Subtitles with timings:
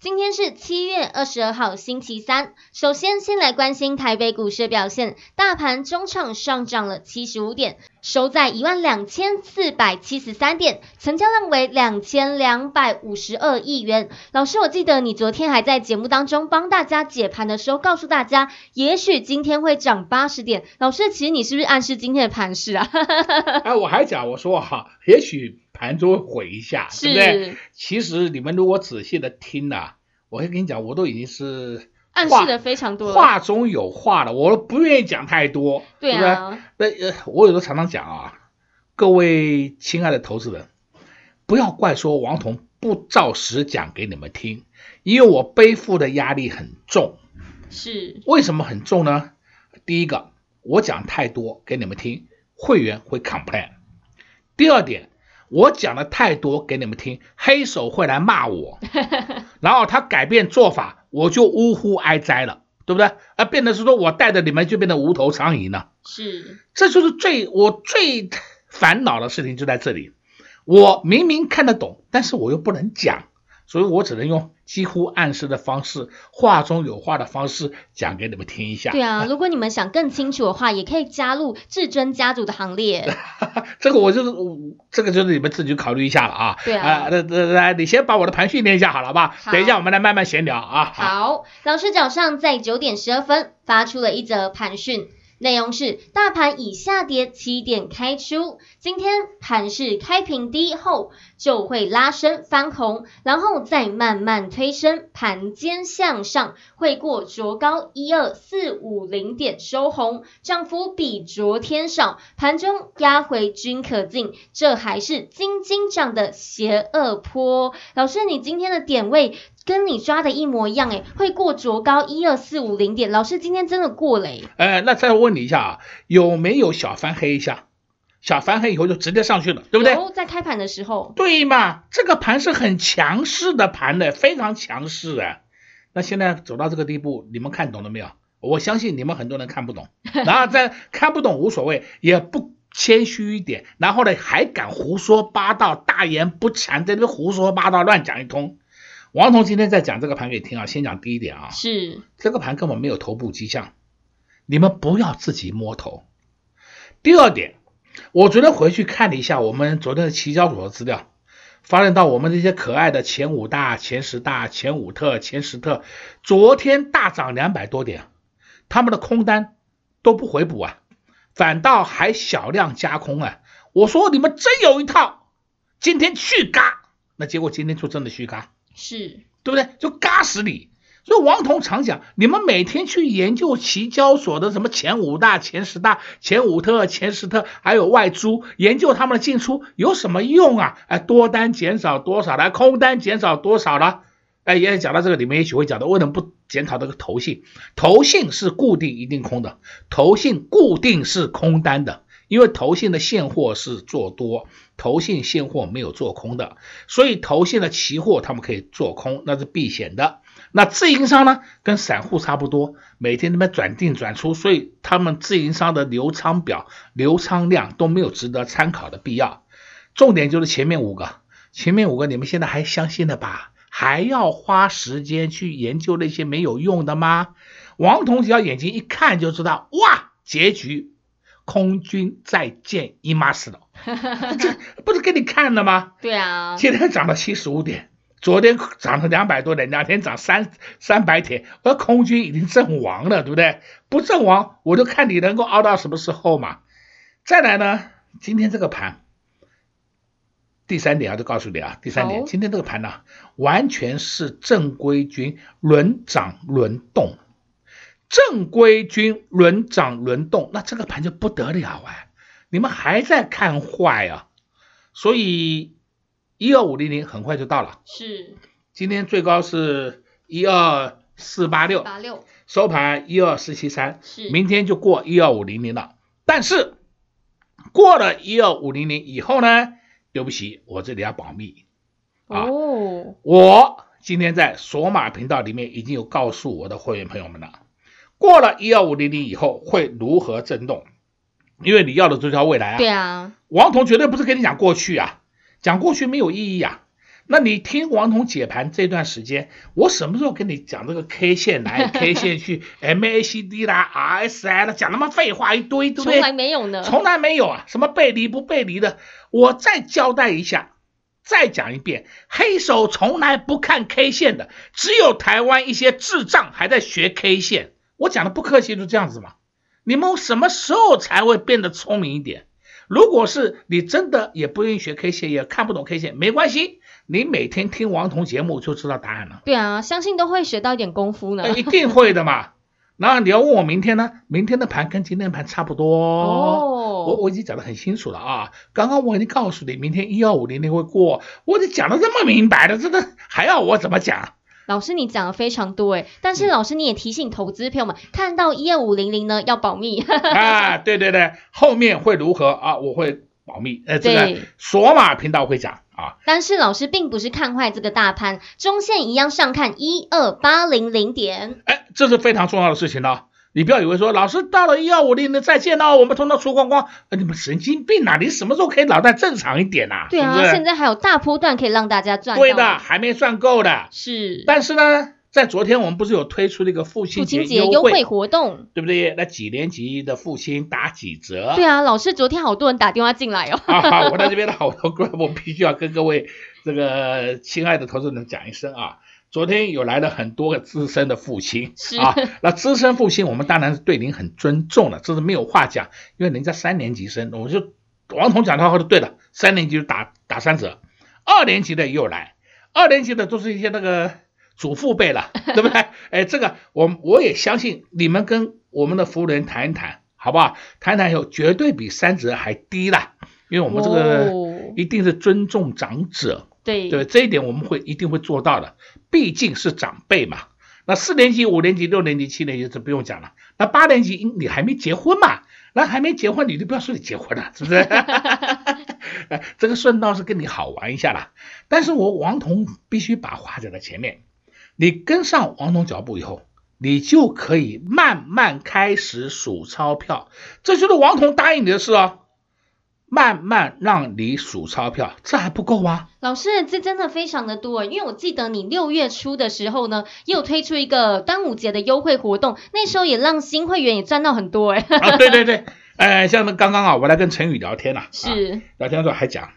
[0.00, 2.54] 今天是七月二十二号，星期三。
[2.72, 5.16] 首先，先来关心台北股市的表现。
[5.34, 14.08] 大盘中场上涨了七十五点，收在一万两千四百七十三点，成交量为两千两百五十二亿元。
[14.30, 20.62] 老师，我记得你昨天还在节目当中帮大家解盘的时候，告诉大家，也许今天会涨八十点。
[20.78, 22.88] 老师，其实你是不是暗示今天的盘势啊？
[23.64, 25.58] 哎，我还讲，我说哈，也许。
[25.78, 27.56] 盘中会毁一下，对不对？
[27.72, 29.96] 其实你们如果仔细的听啊，
[30.28, 36.58] 我会跟你讲，我都已经是暗示的非常多，话中有话了，我都不愿意讲太多，对啊。
[36.78, 38.50] 那呃，我有时候常常讲啊，
[38.96, 40.68] 各位亲爱的投资人，
[41.46, 44.64] 不要怪说王彤不照实讲给你们听，
[45.04, 47.18] 因为我背负的压力很重。
[47.70, 48.20] 是。
[48.26, 49.30] 为什么很重呢？
[49.86, 53.68] 第一个，我讲太多给你们听，会员会 complain。
[54.56, 55.08] 第二点。
[55.48, 58.78] 我讲的太多给你们听，黑手会来骂我，
[59.60, 63.10] 然后他改变做法，我就呜呼哀哉了，对不对？
[63.36, 68.30] 啊，变得是说我带着你们就变得无头苍蝇了，是，这就是最我最
[68.68, 70.12] 烦恼的事情就在这里，
[70.64, 73.24] 我明明看得懂，但是我又不能讲。
[73.70, 78.90] 所以我只能用几乎暗示的方式，话中有话的方式讲给你们听一下。
[78.90, 83.10] 对啊， 如果你们想更清楚的话，也可以加入至尊家族的行列。
[83.80, 84.30] 这个我就是，
[84.90, 86.58] 这个就是你们自己考虑一下了啊。
[86.66, 87.08] 对啊。
[87.08, 89.34] 来来来，你先把我的盘训练一下好了吧？
[89.50, 90.92] 等一下我们来慢慢闲聊啊。
[90.94, 95.08] 好，好老师早上在九点十二分发出了一则盘讯。
[95.40, 117.74] 内容是大盘已下跌七点开出，今天盘势开平低后就会拉升翻红，然后再慢慢推升，盘间向上会过昨高一二四五零点收红，涨幅比昨天少，盘中压回均可进，这还是金金涨的邪恶坡。
[117.94, 123.10] 老师，你今天的点位跟你抓的一模一样，诶，会过昨高一二四五零点。
[123.10, 124.44] 老师今天真的过了，诶。
[124.56, 127.66] 呃，那再问你一下啊，有没有小翻黑一下？
[128.20, 129.96] 小翻黑以后就直接上去了，对不对？
[130.14, 131.12] 在开盘的时候。
[131.16, 135.40] 对嘛，这个盘是很强势的盘的，非常强势啊。
[135.92, 138.10] 那现在走到这个地步，你们看懂了没有？
[138.40, 139.88] 我相信你们很多人看不懂，
[140.24, 148.58] 然后再看不懂无所谓，也不谦虚一点，然后呢还敢胡说八道，大言不惭，在这边胡说八道，乱讲一通。
[149.10, 153.72] 王彤今天在讲这个盘给你听啊，先讲第一点啊，是这个盘根本没有头部迹象，
[154.46, 156.04] 你们不要自己摸头。
[157.02, 157.54] 第二点，
[158.12, 161.10] 我昨天回去看了一下我们昨天的期交所的资料，
[161.62, 165.82] 发现到我们这些可爱的前五大、前十大、前五特、前十特，
[166.22, 168.10] 昨天大涨两百多点，
[168.68, 169.56] 他们的空单
[170.02, 170.78] 都不回补啊，
[171.34, 173.40] 反倒还小量加空啊。
[173.72, 175.30] 我说你们真有一套，
[175.78, 176.82] 今天去嘎，
[177.16, 178.50] 那结果今天就真的去嘎。
[178.74, 179.68] 是对不对？
[179.78, 180.70] 就嘎死你！
[181.08, 190.78] 所以王彤常讲，你们每天去研究期交所的什么前五大、前十大、前五特、前十特，还有外租，研究他们的进出有什么用啊？
[190.86, 192.50] 哎，多单减少多少了？
[192.50, 194.02] 空单减少多少了？
[194.44, 197.42] 哎，也讲到这个里面，也许会讲到为什么不检讨这个投信？
[197.74, 199.56] 投信是固定一定空的，
[199.88, 202.02] 投信固定是空单的。
[202.28, 210.18] 因为投信的现货是做多，投信现货没有做空的，所以投信的期货他们可以做空，那是避险的。
[210.52, 219.44] 那自营商呢，跟散户差不多，每天那边转进转出，所以他们自营商的流仓表、流仓量都没有值得参考的必要。
[219.94, 221.16] 重点就是前面五个，
[221.52, 223.52] 前面五个你们现在还相信的吧？
[223.70, 227.28] 还要花时间去研究那些没有用的吗？
[227.76, 230.92] 王彤只要眼睛一看就知道，哇，结局。
[231.44, 233.60] 空军再见，姨妈死了，
[234.38, 235.92] 这不是给你看的吗？
[236.02, 237.88] 对啊，今天涨到七十五点，
[238.20, 240.50] 昨天涨了两百多点，两天涨三
[240.80, 243.60] 三百点，而空军已经阵亡了，对不对？
[243.88, 246.60] 不阵亡，我就看你能够熬到什么时候嘛。
[247.24, 249.04] 再来呢，今天这个盘，
[250.66, 253.00] 第三点啊，就告诉你啊，第三点，今天这个盘呢，
[253.36, 257.18] 完全是正规军轮涨轮动。
[258.08, 262.06] 正规军轮涨轮动，那这个盘就不得了啊！
[262.48, 264.28] 你们还在看坏啊？
[264.94, 265.76] 所以
[266.38, 268.36] 一二五零零很快就到了，是，
[268.72, 275.96] 今天最高是一二四八六，八六收盘一二四七三，是，明天就过一二五零零了。
[276.24, 276.74] 但是
[277.72, 279.74] 过了一二五零零以后呢？
[280.10, 281.66] 对不起，我这里要保密
[282.28, 282.42] 啊！
[282.42, 287.52] 哦，我今天在索马频道里面已经有告诉我的会员朋友们了，
[288.16, 290.84] 过了一二五零零以后会如何震动？
[291.62, 292.78] 因为你要的就是条未来啊！
[292.78, 295.20] 对啊，王彤绝对不是跟你讲过去啊，
[295.60, 296.82] 讲过去没有意义啊。
[297.30, 306.14] 那你听王彤解盘这段时间，我什么时候跟你讲这个 K 线来 K 线去 MACD 啦 RSI 啦，讲他妈废话一堆，对不对？
[306.14, 308.96] 从来没有呢，从来没有啊，什么背离不背离的，
[309.30, 310.72] 我再交代一下，
[311.22, 317.72] 再讲一遍，黑手从来不看 K 线的，只有台湾一些智障还在学 K 线。
[317.98, 319.34] 我讲的不客气，就这样子嘛。
[319.84, 322.46] 你们什么时候才会变得聪明一点？
[322.88, 329.42] 如果是你真的也不愿意学 K 线，也看不懂 K 线，没关系，你每天听王彤节目就知道答案了。
[329.44, 331.50] 对啊，相信都会学到一点功夫呢。
[331.50, 332.48] 一定会的嘛。
[332.96, 334.10] 然后你要问我明天呢？
[334.26, 335.86] 明天的盘跟今天的盘差不多。
[335.96, 338.50] 哦，我我已经讲得很清楚了啊。
[338.72, 344.30] 刚刚我已经告诉你，明天一二五零零会过，我得讲得这么明白的，真的还要我怎么讲？
[344.68, 350.02] 老师，你讲的非常多哎，但是老师你也提醒投资朋友们，嗯、看到一二五零零呢要保密。
[350.04, 352.76] 啊，对对对，后面会如何啊？
[352.76, 353.82] 我会保密。
[353.86, 356.18] 呃，这个索马频道会讲啊。
[356.26, 361.62] 但是老师并不是看坏这个大盘，中线一样上看一二八零零点。
[361.64, 363.22] 哎，这是非常重要的事情呢。
[363.58, 366.86] 你不要以为说老师到了一二五零零再见喽，我们通道出光光。
[367.10, 368.16] 你们神经病啊！
[368.16, 370.06] 你什么时候可以脑袋正常一点啊？
[370.08, 372.38] 对啊，是是现在还有大波段可以让大家赚。
[372.38, 373.88] 对的，还没赚够的。
[373.90, 374.44] 是。
[374.46, 379.12] 但是呢，在昨天我们不是有推出那个父亲节优惠活动，对不对？
[379.16, 381.54] 那几年级的父亲打几折？
[381.56, 383.58] 对啊，老师昨天好多人打电话进来哦。
[383.66, 386.28] 啊，我在这边的好多哥，我必须要跟各位
[386.64, 388.98] 这个亲爱的投资人讲一声啊。
[389.30, 397.74] 昨天有来了很多个资深的父亲啊，那资深父亲我们当然是对您很尊重了，这是没有话讲，因为人家三年级生，我就
[398.08, 400.80] 王彤讲的话都对了，三年级就打打三折，
[401.24, 402.36] 二年级的也有来，
[402.72, 404.12] 二年级的都是一些那个
[404.56, 405.84] 祖父辈了， 对不对？
[406.10, 410.56] 哎，这个我我也相信你们跟我们的服务人员谈一谈，好不好？
[410.80, 413.12] 谈谈以后绝对比三折还低了，
[413.50, 414.32] 因为我们这个
[414.74, 416.47] 一定是尊重长者。
[416.68, 418.76] 对对，这一点我们会一定会做到的，
[419.10, 420.48] 毕竟是长辈嘛。
[420.84, 423.32] 那四年级、五年级、六年级、七年级这不用讲了。
[423.56, 425.40] 那八年级，你还没结婚嘛？
[425.72, 427.88] 那还没结婚，你就不要说你结婚了，是不是？
[429.58, 431.32] 这个顺道是跟你好玩一下啦。
[431.68, 434.22] 但是我王彤必须把话讲在前面，
[434.76, 436.42] 你跟上王彤脚步以后，
[436.78, 440.30] 你就可以慢慢开始数钞票，
[440.62, 442.20] 这就是王彤答应你的事哦。
[443.10, 446.08] 慢慢让你数钞票，这还不够吗？
[446.20, 454.84] 老师，这真的非常的多，因为我记得你六月初的时候呢，也有推出一个端午节的优惠活动，那时候也让新会员也赚到很多哎。
[454.88, 455.64] 啊，对对对，
[455.96, 459.50] 哎，像那刚刚啊，我来跟陈宇聊天了，是、啊、聊天的时候还讲，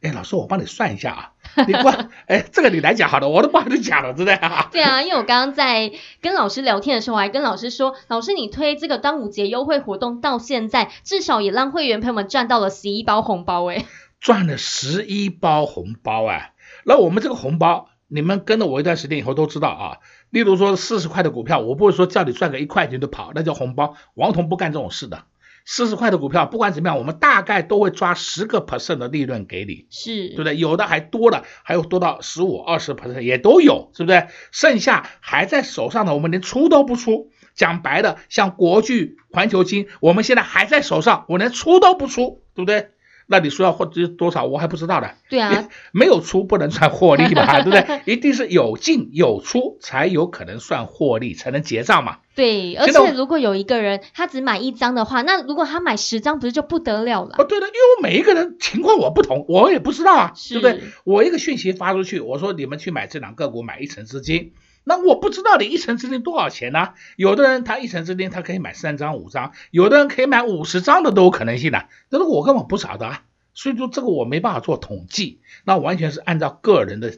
[0.00, 1.30] 哎，老师，我帮你算一下啊。
[1.66, 4.48] 你关哎，这个你来讲好了，我都不好意思讲了，真的对？
[4.80, 13.84] 对啊，因为我刚刚在跟老师聊天的时候，我还跟老师说，老师你推这个端午节优惠活动到现在，至少也让会员朋友们赚到了十一包红包哎，
[14.20, 16.50] 赚了十一包红包啊！
[16.84, 19.98] 那我们这个红包，你们跟了我一段时间以后都知道啊。
[20.30, 23.94] 例如说四十块的股票，我不会说叫你赚个一块钱就跑，那叫红包。
[24.14, 25.24] 王彤不干这种事的。
[25.66, 30.56] 四十块的股票，不管怎么样，我们大概都会抓十个 percent 的利润给你，是对不对？
[30.56, 34.28] 有的还多了，还有多到十五、二十 percent 也都有，是不是？
[34.52, 37.30] 剩下还在手上的，我们连出都不出。
[37.54, 42.90] 讲白的，像国巨、环球金，我们现在还在手上，我连出都不出，对不对？
[43.26, 45.14] 那你说要获得多少，我还不知道的。
[45.28, 48.02] 对啊， 没有出不能算获利嘛， 对不对？
[48.04, 52.18] 一定是有进有出才有可能算获利，才能结账嘛。
[52.34, 57.34] 对，而且如果有一个人他只买一张的话，那如果他买十张，不是就不得了了？
[57.38, 60.80] 哦，对的，因为我每一个人情况我不同，我也不知道啊，对不对？
[61.04, 64.52] 我一个讯息发出去，我说你们去买这两个股，买一成资金。
[64.88, 71.88] 那我不知道你一层资金多少钱呢、有的人他一层资金他可以买三张五张，有的人可以买五十张的都有可能性的。
[72.08, 77.14] 这是我根本不晓得啊，所以说这个我没办法做统计，那完全是按照个人的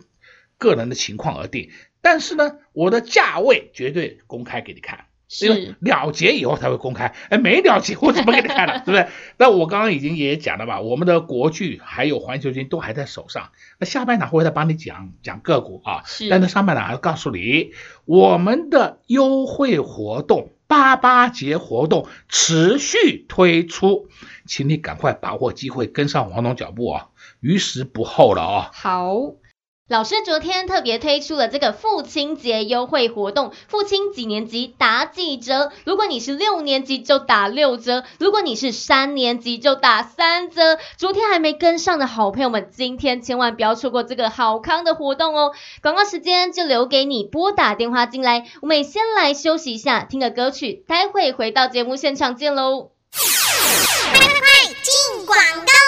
[0.56, 1.70] 个人的情况而定。
[2.00, 9.08] 但是呢，我的价位绝对公开给你看，是了结以后才会公开，哎，没了结我怎么给你看了， 对不对？
[9.37, 17.73] 那我刚刚已经也讲了吧，我们的国剧还有环球金都还在手上，那下半场会再帮你讲讲个股啊，是，但是上半场还要告诉你，
[18.06, 24.08] 我们的优惠活动八八节活动持续推出，
[24.47, 27.08] 请你赶快把握机会，跟上王总脚步啊，
[27.40, 28.70] 于时不候了啊。
[28.73, 29.35] 好。
[29.88, 35.73] 老师昨天特别推出了这个父亲节优惠活动，父亲几年级打几折？
[35.85, 40.78] 如果你是六年级就打六折，如果你是三年级就打三折。
[40.99, 45.52] 昨天还没跟上的好朋友们，今天千万不要错过这个好康的活动哦！
[45.83, 52.90] 广告时间就留给你拨打电话进来，我们也先来休息一下，听个歌曲，待会回到节目现场见喽。
[53.11, 54.49] 快快快，
[54.83, 55.88] 进广告。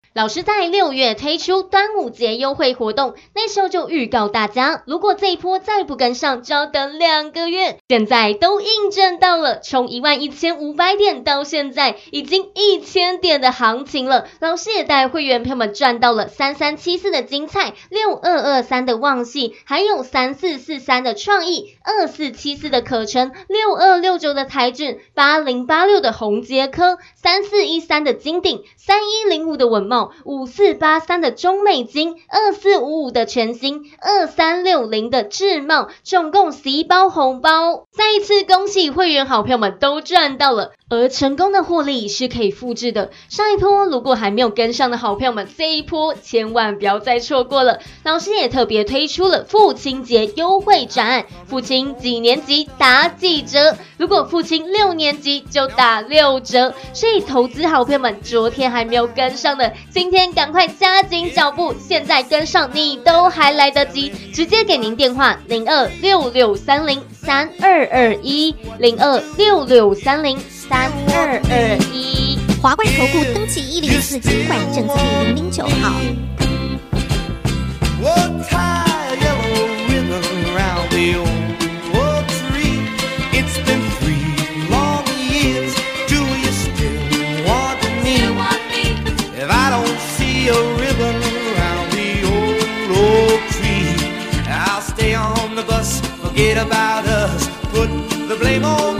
[0.13, 7.77] 老师在六月推出端午节优惠活动，那时候就预告大家，如果这一波再不跟上，就要等两个月。
[7.87, 14.27] 现在都印证到了，从一万一千五百点到现在已经一千点的行情了。
[14.41, 29.83] 老师也带会员朋友们赚到了三三七四的精彩，六二二三的旺矽，还有三四四三的创意，二四七四的可成，六二六九的台俊，八零八六的红杰科，三四一三的金鼎，三一零五的稳
[30.25, 37.85] 五四八三的中美金，二四五五的全新，二三六零的智茂，总共十一包红包。
[37.91, 43.11] 再一次恭喜会员好朋友们都赚到了，而成功的获利是可以复制的。
[43.29, 47.79] 上一波如果还没有跟上的好朋友们，这一波千万不要再错过了。
[48.03, 53.77] 老师也特别推出了父亲节优惠展案，父亲几年级打几折？
[53.97, 56.73] 如果父亲六年级就打六折。
[56.93, 59.73] 所以投资好朋友们，昨天还没有跟上的。
[59.93, 75.91] 今天赶快加紧脚步，现在跟上你都还来得及，直接给您电话零二六六三零三二二一零二六六三零三二二一，华冠投顾登记一零四金管证字第零零九号。
[98.51, 98.90] same old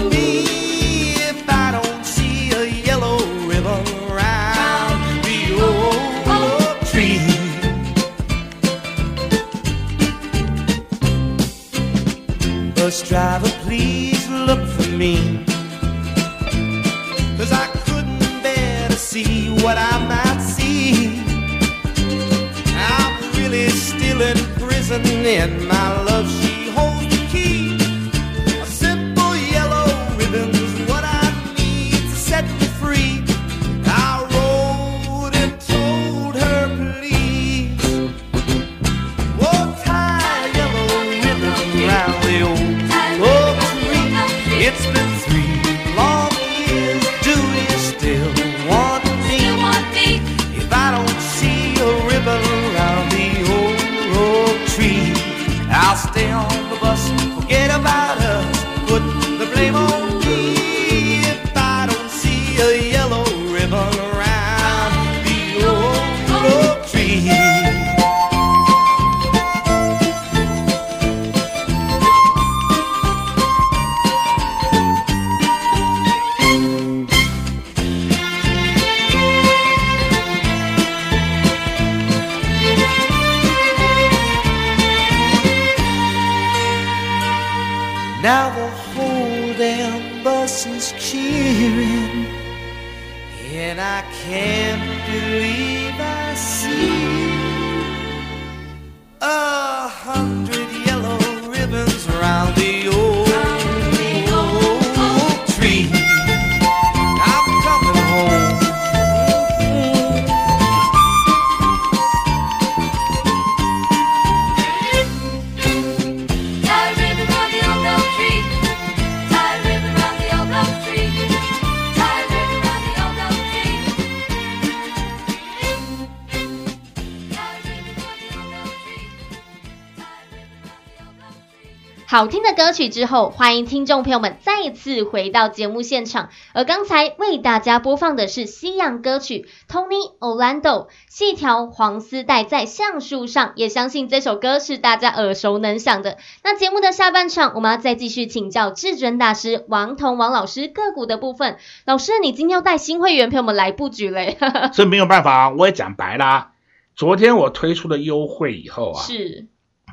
[132.22, 136.30] 好听的歌曲之后，欢迎听众朋友们再次回到节目现场。
[136.54, 146.20] 而刚才为大家播放的是西洋歌曲 Tony Orlando 细条黄丝带在橡树上，也相信这首歌是大家耳熟能详的。
[146.44, 151.58] 那节目的下半场，我们要再继续请教至尊大师王彤王老师个股的部分。
[151.86, 154.38] 老师，你今天要带新会员朋友们来布局嘞？
[154.76, 156.52] 这没有办法，我也讲白啦。
[156.96, 159.48] 昨天我推出了优惠以后啊，是，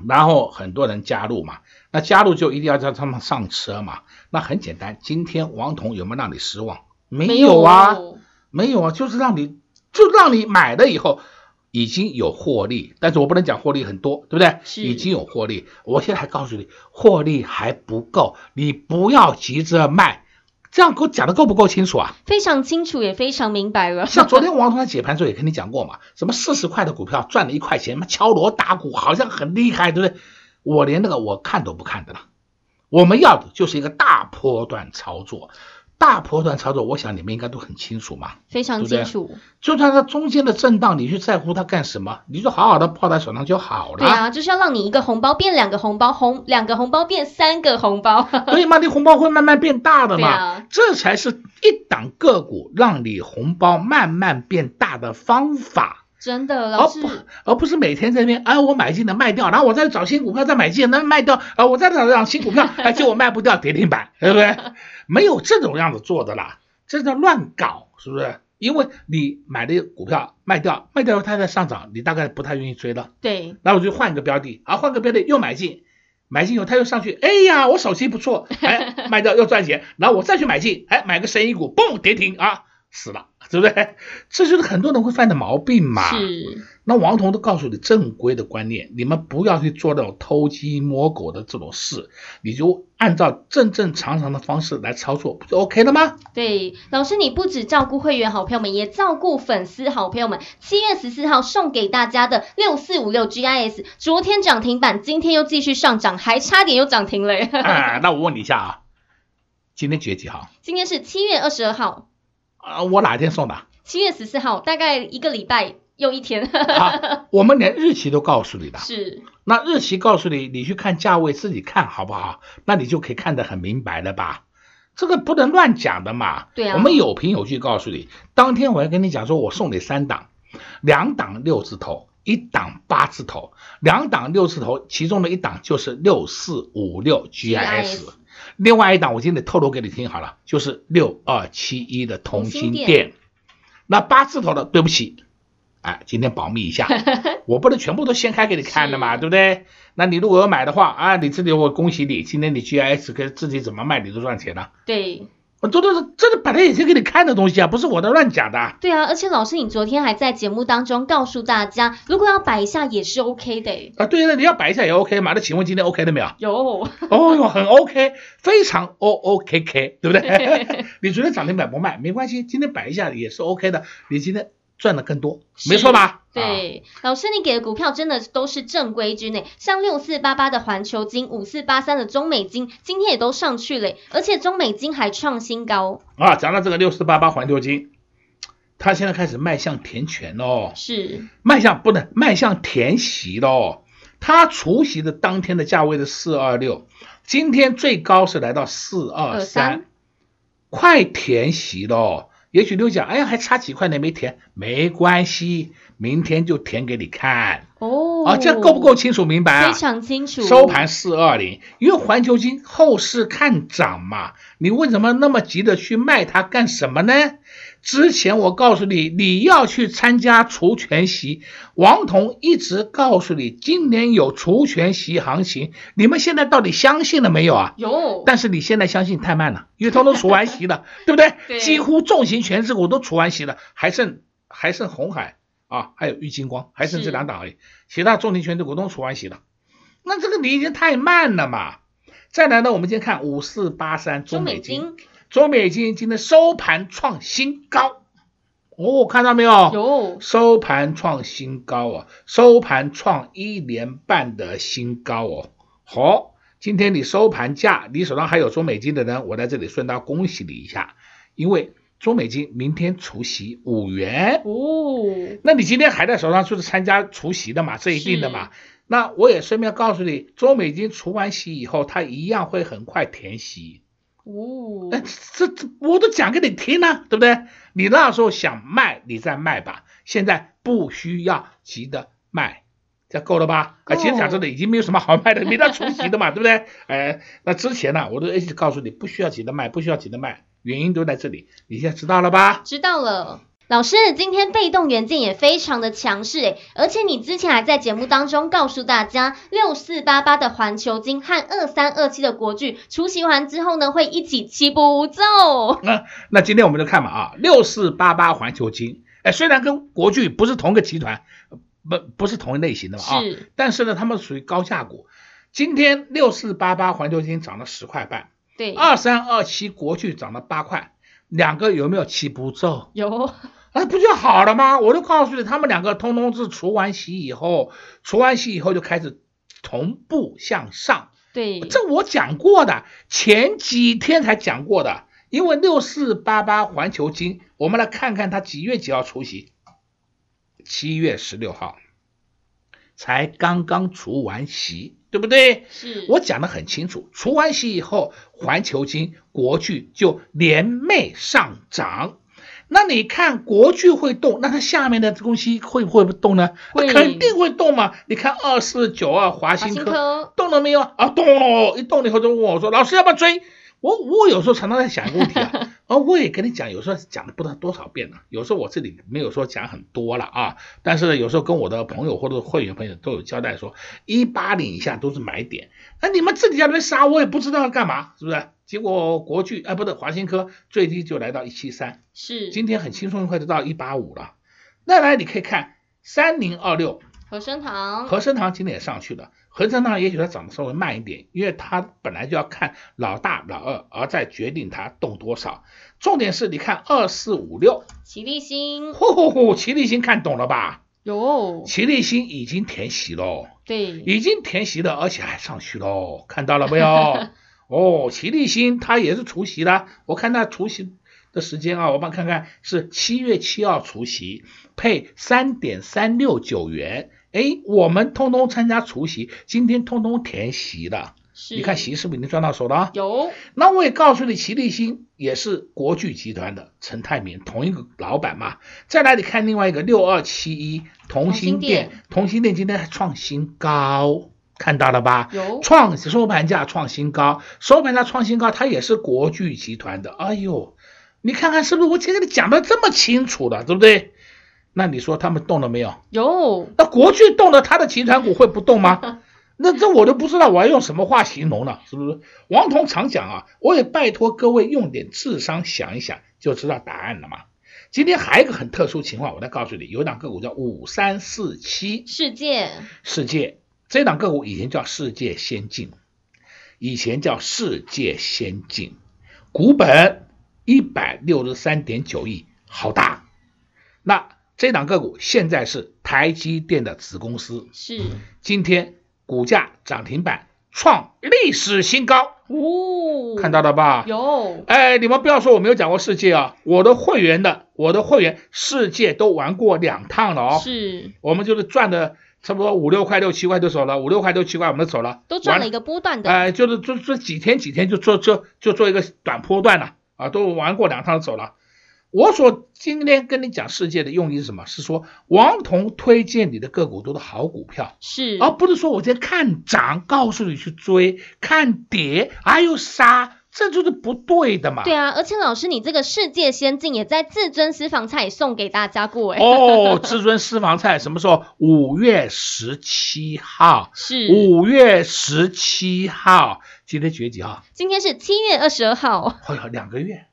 [0.07, 1.61] 然后很多人加入嘛。
[1.91, 4.01] 那加入就一定要叫他们上车嘛？
[4.31, 6.81] 那很简单，今天王彤有没有让你失望？
[7.09, 7.97] 没有啊，
[8.51, 9.57] 没有，啊，就是让你
[9.93, 11.21] 就让你买了以后
[11.71, 14.59] 已经有获利，但是我不能讲获利很多，对不对？
[14.83, 15.67] 已经有获利。
[15.85, 20.25] 我现在还告诉你，获利还不够，你不要急着卖。
[20.71, 22.15] 这样给我讲的够不够清楚啊？
[22.27, 24.05] 非常清楚，也非常明白了。
[24.05, 30.21] 像昨天王彤在解盘的时候也跟你讲过嘛，什么四十块的股票赚了一块钱，敲锣打鼓，好像很厉害，对不对？
[30.63, 32.21] 我连那个我看都不看的了，
[32.89, 35.51] 我们要的就是一个大波段操作，
[35.99, 39.27] 大波段操作，我想你们应该都很清楚嘛，非常清楚。
[39.27, 42.21] 对对，就算它中间的震荡，你去在乎它干什么？
[42.27, 43.99] 你就好好的泡在手上就好了。
[43.99, 48.29] 对啊，就是要让你一个红包变两个红包，红两个红包变三个红包。
[48.49, 56.05] 所以嘛，你红包会慢慢变大的嘛，啊、这才是一档个股让你红包慢慢变大的方法。
[56.19, 57.09] 真的，老师，而不
[57.45, 64.57] 而不是每天在那边，哎，我买进的卖掉，然后我再找新股票再买进，那卖掉，啊，我再找找新股票，哎，结果卖不掉，跌停板，对不对？
[65.07, 66.59] 没有这种样子做的啦，
[66.89, 68.41] 这叫乱搞，是不是？
[68.59, 73.11] 因为你买的股票卖掉，卖掉后它在上涨，你大概不太愿意追了。
[73.21, 75.85] 对，然后我就换一个标的，啊，换个标的又买进，
[76.27, 82.65] 买进以后它又上去，哎呀，我手气不错，哎，卖掉又赚钱，然后我再去买进，哎，买个神医股，嘣，跌停啊。
[82.91, 83.97] 死了，对不对？
[84.31, 86.03] 这就是很多人会犯的毛病嘛。
[86.11, 86.65] 是。
[86.85, 92.09] 那王彤都告诉你正规的观念，你们不要去做那种偷鸡摸狗的这种事，
[92.41, 96.17] 你就按照正正常常的方式来操作，不就 OK 了吗？
[96.33, 100.41] 对，老师你不只照顾会员好朋友们，也照顾粉丝好朋友们。
[100.61, 107.35] 七月十四号送给大家的六四五六 GIS，昨天涨停板，今天又继续上涨，还差点又涨停了。
[107.35, 108.81] 啊，那我问你一下啊，
[109.75, 110.49] 今天几月几号？
[110.63, 112.08] 今天是七月二十二号。
[112.69, 113.57] 啊，我哪天送的？
[113.85, 116.47] 七月十四号，大概一个礼拜又一天。
[116.47, 118.79] 好，我们连日期都告诉你的。
[118.79, 119.23] 是。
[119.45, 122.41] 那日期告诉你，你去看价位自己看好不好？
[122.67, 124.45] 那你就可以看得很明白了吧？
[124.95, 126.49] 这个不能乱讲的嘛。
[126.55, 126.75] 对啊。
[126.77, 130.27] 我们有凭有据告诉你，当天我要跟你讲说，我送你三档，
[130.83, 138.05] 两档六字头，一档八字头，两档六字头，其中的一档就是六四五六 GIS。
[138.59, 143.13] 另外一档我今天透露给你听好了，就是六二七一的同心电，
[143.87, 145.17] 那八字头的对不起，
[145.81, 146.89] 哎，今天保密一下，
[147.47, 149.65] 我不能全部都掀开给你看的嘛，对不对？
[149.95, 154.73] 那你如果要买的话啊，你自己我恭喜你，今天你 GIS 跟自己怎么卖你都赚钱了。
[154.85, 155.29] 对。
[155.61, 158.77] 我这都是这是摆在眼前给你看的东西啊，不是我的乱讲的。
[158.81, 163.93] 对啊，而且老师，你昨天还在节目当中告诉大家，如果要摆一下也是 OK 的。
[163.97, 165.33] 啊，对啊，你要摆一下也 OK 嘛？
[165.35, 166.29] 那请问今天 OK 了没有？
[166.39, 166.89] 有。
[167.11, 170.87] 哦哟，很 OK，非常 O O K K，对不对？
[171.03, 173.83] 你昨天涨停板不卖没关系，今天摆一下也是 OK 的。
[174.09, 174.51] 你今天。
[174.79, 176.23] 赚的更多，没错吧？
[176.33, 186.01] 对，啊、老师，你给的股票真的都是正规之内，像六四八八的环球金、五四八三的中美金，今天也都上去了，而且中美金还创新高。
[186.17, 187.91] 啊，讲到这个六四八八环球金，
[188.79, 193.83] 它现在开始迈向填权喽，是迈向不能迈向填息喽。
[194.21, 196.87] 它除息的当天的价位是四二六，
[197.25, 199.87] 今天最高是来到四二三，
[200.71, 202.28] 快填息喽。
[202.51, 207.67] 也许六讲，哎呀，还差几块呢，没填，没关系，明天就填给你看。
[207.79, 209.73] 哦，啊，这样够不够清楚明白啊？
[209.73, 210.43] 非常清楚。
[210.43, 217.13] 收盘四二零，因为环球金后市看涨嘛，你为什么那么急的去卖它干什么呢？
[217.83, 221.43] 之前我告诉你，你要去参加除权息，
[221.75, 227.75] 王彤一直告诉你，今年有除权息行情，你们现在到底相信了没有啊？
[227.77, 228.25] 有。
[228.27, 231.35] 但是你现在相信太慢了，因为通通除完息了， 对不对？
[231.47, 231.61] 对。
[231.61, 235.37] 几乎重型权值股都除完息了，还剩还剩红海
[235.69, 237.57] 啊，还有玉金光，还剩这两档而已，
[237.89, 239.41] 其他重型权值股都除完息了，
[240.05, 241.77] 那这个你已经太慢了嘛。
[242.31, 244.97] 再来呢，我们先看五四八三中美晶。
[245.31, 248.01] 中美金今天收盘创新高，
[248.71, 249.51] 哦，看到没有？
[249.75, 250.17] 有。
[250.21, 255.51] 收盘创新高啊，收盘创一年半的新高哦。
[255.85, 260.97] 好、哦，今天你收盘价，你手上还有中美金的人，我在这里顺道恭喜你一下，
[261.35, 265.05] 因为中美金明天除息五元哦，
[265.43, 268.49] 那你今天还在手上就是参加除息的嘛，这一定的嘛。
[268.87, 273.83] 那我也顺便告诉你，中美金除完息以后，它一样会很快填息。
[274.29, 277.47] 哦，哎，这这我都讲给你听了，对不对？
[277.73, 279.85] 你那时候想卖，你再卖吧。
[280.05, 282.65] 现在不需要急着卖，
[283.09, 283.79] 这够了吧？
[283.85, 286.67] 啊，其实讲真的，已经没有什么好卖的，没得出息的嘛，对不对？
[286.89, 290.45] 哎，那之前呢，我都一直告诉你，不需要急着卖，不需要急着卖。
[290.61, 292.61] 原因都在这里，你现在知道了吧？
[292.65, 305.23] 知道了，老师，今天被动元件也非常的强势诶，而且你之前还在节目当中告诉大家，六四八八的环球金和二三二七的国巨除息完之后呢，会一起齐步走。
[305.83, 311.25] 那那今天我们就看嘛啊，六四八八环球金，哎，虽然跟国巨不是同个集团，
[311.87, 313.23] 不不是同一类型的嘛啊，
[313.55, 315.07] 但是呢，他们属于高价股。
[315.53, 318.31] 今天六四八八环球金涨了十块半。
[318.57, 320.93] 对，二三二七国巨涨了八块，
[321.29, 322.91] 两个有没有齐步走？
[322.95, 323.31] 有，
[323.79, 324.79] 那不就好了吗？
[324.79, 329.21] 我就告诉你，他们两个通通是除完息以后，除完息以后就开始
[329.63, 331.11] 同步向上。
[331.33, 335.05] 对，这我讲过的，前几天才讲过的。
[335.31, 339.53] 因为六四八八环球金，我们来看看它几月几号除息？
[340.65, 341.77] 七月十六号，
[342.97, 344.97] 才刚刚除完息。
[345.11, 345.65] 对不对？
[345.71, 352.19] 是我讲的很清楚，除完息以后，环球金、国巨就连袂上涨。
[352.69, 356.51] 那你看国剧会动，那它下面的东西会不会不动呢？
[356.73, 357.93] 会，肯定会动嘛。
[358.07, 360.81] 你看二四九二华新科，科动了没有？
[360.81, 361.79] 啊，动了！
[361.79, 363.43] 一动了以后就问我说：“老师要不要追？”
[363.81, 365.71] 我我有时候常常在想一个问题啊。
[365.89, 373.75] 而我也跟你讲，有时候讲了不知道多少遍了，有时候我这里没有说讲很多了啊，但是呢，有时候跟我的朋友或者会员朋友都有交代说，
[374.05, 375.71] 一八零以下都是买点，
[376.03, 378.49] 那你们自己在那边杀，我也不知道要干嘛，是不是？
[378.67, 384.35] 结果国巨啊，不对，华新科最低就来到一七三，是，今天很轻松一块就到一八五了，
[384.85, 387.01] 那来你可以看三零二六。
[387.31, 389.33] 和生堂，和生堂今天也上去了。
[389.59, 395.65] 和生堂也许它涨得稍微慢一点，因为它本来就要看老大、老二，而再决定它动多少。
[395.99, 400.85] 重点是，你看二四五六，齐立新，呼呼呼，齐立新看懂了吧？
[401.03, 406.87] 有，齐立新已经填息喽，对，已经填息了，而且还上去喽，看到了没有？
[407.67, 410.93] 哦，齐立新它也是除夕的，我看它除夕
[411.33, 414.45] 的时间啊，我帮看看，是七月七号除夕，
[414.77, 417.11] 配三点三六九元。
[417.33, 421.15] 哎，我们通通参加除夕，今天通通填席的。
[421.51, 422.91] 你看席是不是已经赚到手了啊？
[422.95, 423.31] 有。
[423.55, 428.57] 那我也告诉你，齐立新也是国巨集团的陈泰明同一个老板嘛。
[428.89, 435.29] 再来，你看另外一个六二七一同心店，同心店今天还创新高，看到了吧？
[435.33, 435.61] 有。
[435.63, 440.11] 创收盘价创新高，收盘价创新高，它也是国巨集团的。
[440.11, 440.75] 哎呦，
[441.21, 444.13] 你看看是不是我今天给你讲的这么清楚了，对不对？
[444.79, 445.93] 那你说他们动了没有？
[446.11, 446.71] 有。
[446.79, 449.23] 那国巨动了，他的集团股会不动吗？
[449.59, 452.21] 那这我都不知道我要用什么话形容了，是不是？
[452.47, 457.39] 王彤常讲啊，我也拜托各位用点智商想一想，就知道答案了嘛。
[457.91, 462.71] 今天还有一个很特殊情况，我再告诉你，有一档个股叫五三四七，世界，
[463.03, 465.91] 世界这档个股以前叫世界先进，
[466.79, 468.95] 以前叫世界先进，
[469.51, 470.29] 股本
[470.65, 473.25] 一百六十三点九亿，好大。
[474.05, 478.03] 那这档个股现在是台积电的子公司，是
[478.41, 478.95] 今天
[479.25, 484.05] 股价涨停板创历史新高哦，看到了吧？
[484.09, 501.53] 有，哎，你们不要说我没有讲过世界啊，我的会员的，我的会员世界都玩过两趟了哦，是，我们就是赚的差不多五六块六七块就走了，五六块六七块我们就走了，都赚了一个波段的，哎，就是这这几天几天就做就就做一个短波段了啊，都玩过两趟就走了。
[502.11, 504.65] 我所今天跟你讲世界的用意是什么？
[504.65, 514.85] 是说王彤推荐你的个股都是好股票，是，而不是说我今天看涨告诉你去追，看跌还有杀，这就是不对的嘛。
[514.85, 519.41] 对啊，而且老师你这个世界先进也在至尊私房菜送给大家过哎。
[519.41, 521.45] 哦，至尊私房菜什么时候？
[521.59, 526.61] 五月十七号，是五月十七号。
[526.87, 527.63] 今天几月几号？
[527.75, 529.39] 今天是七月二十二号。
[529.47, 530.28] 哎呀，两个月。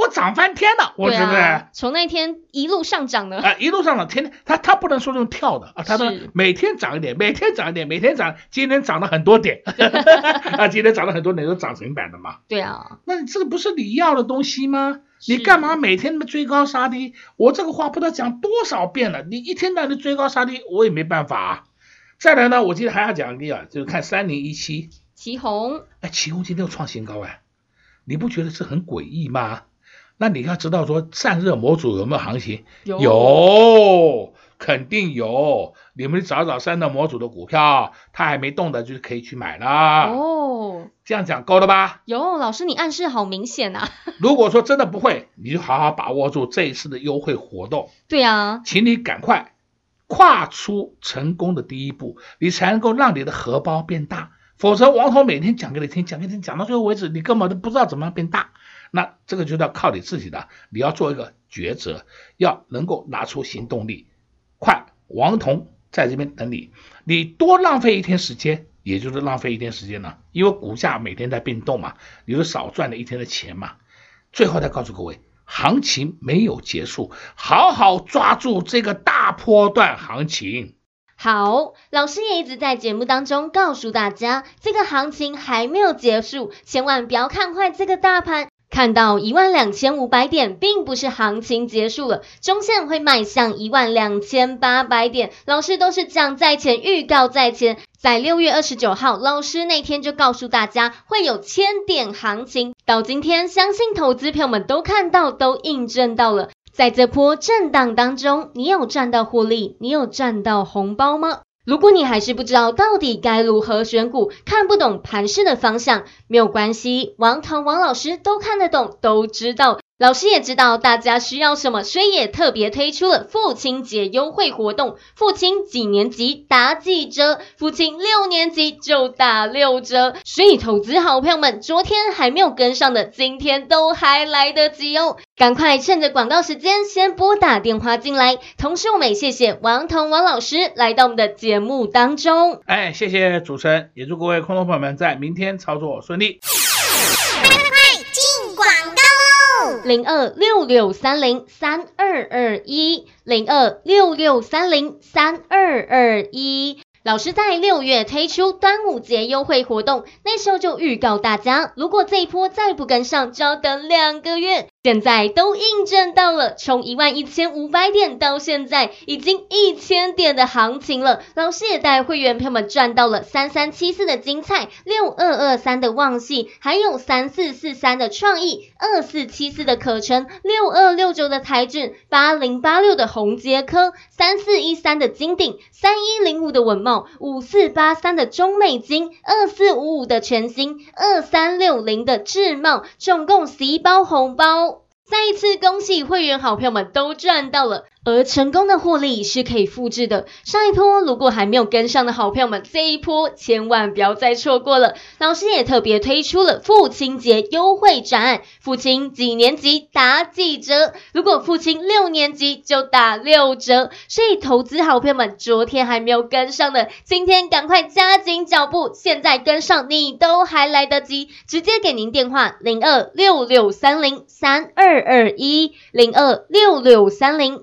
[0.00, 9.62] 我涨翻天了，我觉得、啊、从那天一路上涨的，啊，一路上涨，天天他他不能说用跳的啊，他说每天涨一点，每天涨一点，每天涨，今天涨了很多点，
[10.56, 15.00] 啊，今天涨了很多点都涨停板的嘛，对啊，那你这个不是你要的东西吗？
[15.28, 17.12] 你干嘛每天那么追高杀低？
[17.36, 21.64] 我这个话不知道讲多少遍了，你一天到晚追高杀低，我也没办法啊。
[22.18, 27.42] 再来呢，我记得还要讲一个啊，就是看三零一七，奇鋐，哎，奇鋐今天又创新高哎，
[28.06, 29.62] 你不觉得这很诡异吗？
[30.20, 32.64] 那你要知道说散热模组有没有行情？
[32.84, 35.72] 有，有，肯定有。
[35.94, 40.12] 你们找找散热模组的股票，它还没动的，就是可以去买了。
[40.12, 42.02] 哦，这样讲够了吧？
[42.04, 43.88] 有，老师你暗示好明显啊。
[44.20, 47.88] 如果说真的不会，你就好好把握住这一次的优惠活动。
[48.06, 49.54] 对啊，请你赶快
[50.06, 54.32] 跨出成功的第一步，你才能够让你的荷包变大。
[54.58, 58.50] 否则，王彤每天讲给你听，讲给你听，讲到最后为止，你根本都不知道怎么样变大。
[58.90, 62.04] 那这个就要靠你自己的，你要做一个抉择，
[62.36, 64.08] 要能够拿出行动力。
[64.58, 66.72] 快，王彤在这边等你。
[67.04, 73.76] 你多浪费一天时间，也就是浪费一天时间了，因为股价每天在变动嘛，你就少赚了一天的钱嘛。
[74.32, 80.76] 最后再告诉各位，行情没有结束，好好抓住这个大波段行情。
[81.16, 88.48] 好，老师也一直在节目当中告诉大家，这个行情还没有结束，千万不要看坏这个大盘。
[88.70, 95.32] 看到一万两千五百点，并不是行情结束了，中线会迈向一万两千八百点。
[95.44, 102.74] 老师都是讲在前，预告在前，在六月二十九号，老师那天就告诉大家会有千点行情。
[102.86, 106.48] 到今天，相信投资朋友们都看到，都印证到了。
[106.72, 109.76] 在这波震荡当中，你有赚到获利？
[109.80, 111.40] 你有赚到红包吗？
[111.70, 119.78] 如果你还是不知道到底该如何选股，看不懂盘势的方向，没有关系，王腾王老师都看得懂，都知道。
[120.00, 124.96] 老师也知道大家需要什么，所以也特别推出了父亲节优惠活动。
[125.14, 127.38] 父亲几年级打几折？
[127.58, 130.14] 父亲六年级就打六折。
[130.24, 135.18] 所以投资好朋友们，昨天还没有跟上的，今天都还来得及哦！
[135.36, 138.38] 赶快趁着广告时间，先拨打电话进来。
[138.56, 142.62] 同时，我们也谢谢王彤王老师来到我们的节目当中。
[142.64, 146.40] 哎，谢谢主持人，也祝各位空头朋友们在明天操作顺利。
[149.84, 156.80] 零二六六三零三二二一，零二六六三零三二二一。
[157.02, 164.68] 老师在六月推出端午节优惠活动，那时候就预告大家，如果这一波再不跟上，就要等两个月。
[164.82, 171.20] 现在都印证到了，从一万一千五百点到现在已经一千点的行情了。
[171.34, 194.69] 老师也带会员朋友们赚到了三三七四的精彩，六二二三的旺矽，还有三四四三的创意，二四七四的可成，六二六九的台骏，八零八六的红杰科，三四一三的金鼎，三一零五的稳懋，五四八三的中美金，二四五五的全新，二三六零的智茂，总共十一包红包。
[195.10, 197.86] 再一次恭喜会员好朋友们都赚到了。
[198.02, 200.26] 而成功的获利是可以复制的。
[200.44, 204.94] 上一波如果还没有跟上的好朋友们，这一波千万不要再错过了。
[205.18, 210.94] 老师也特别推出了父亲节优惠展案，父亲几年级打几折？
[211.12, 213.90] 如果父亲六年级就打六折。
[214.08, 221.28] 所以投资好朋友们，昨天还没有跟上的，今天赶快加紧脚步，现在跟上你都还来得及。
[221.46, 227.62] 直接给您电话零二六六三零三二二一零二六六三零。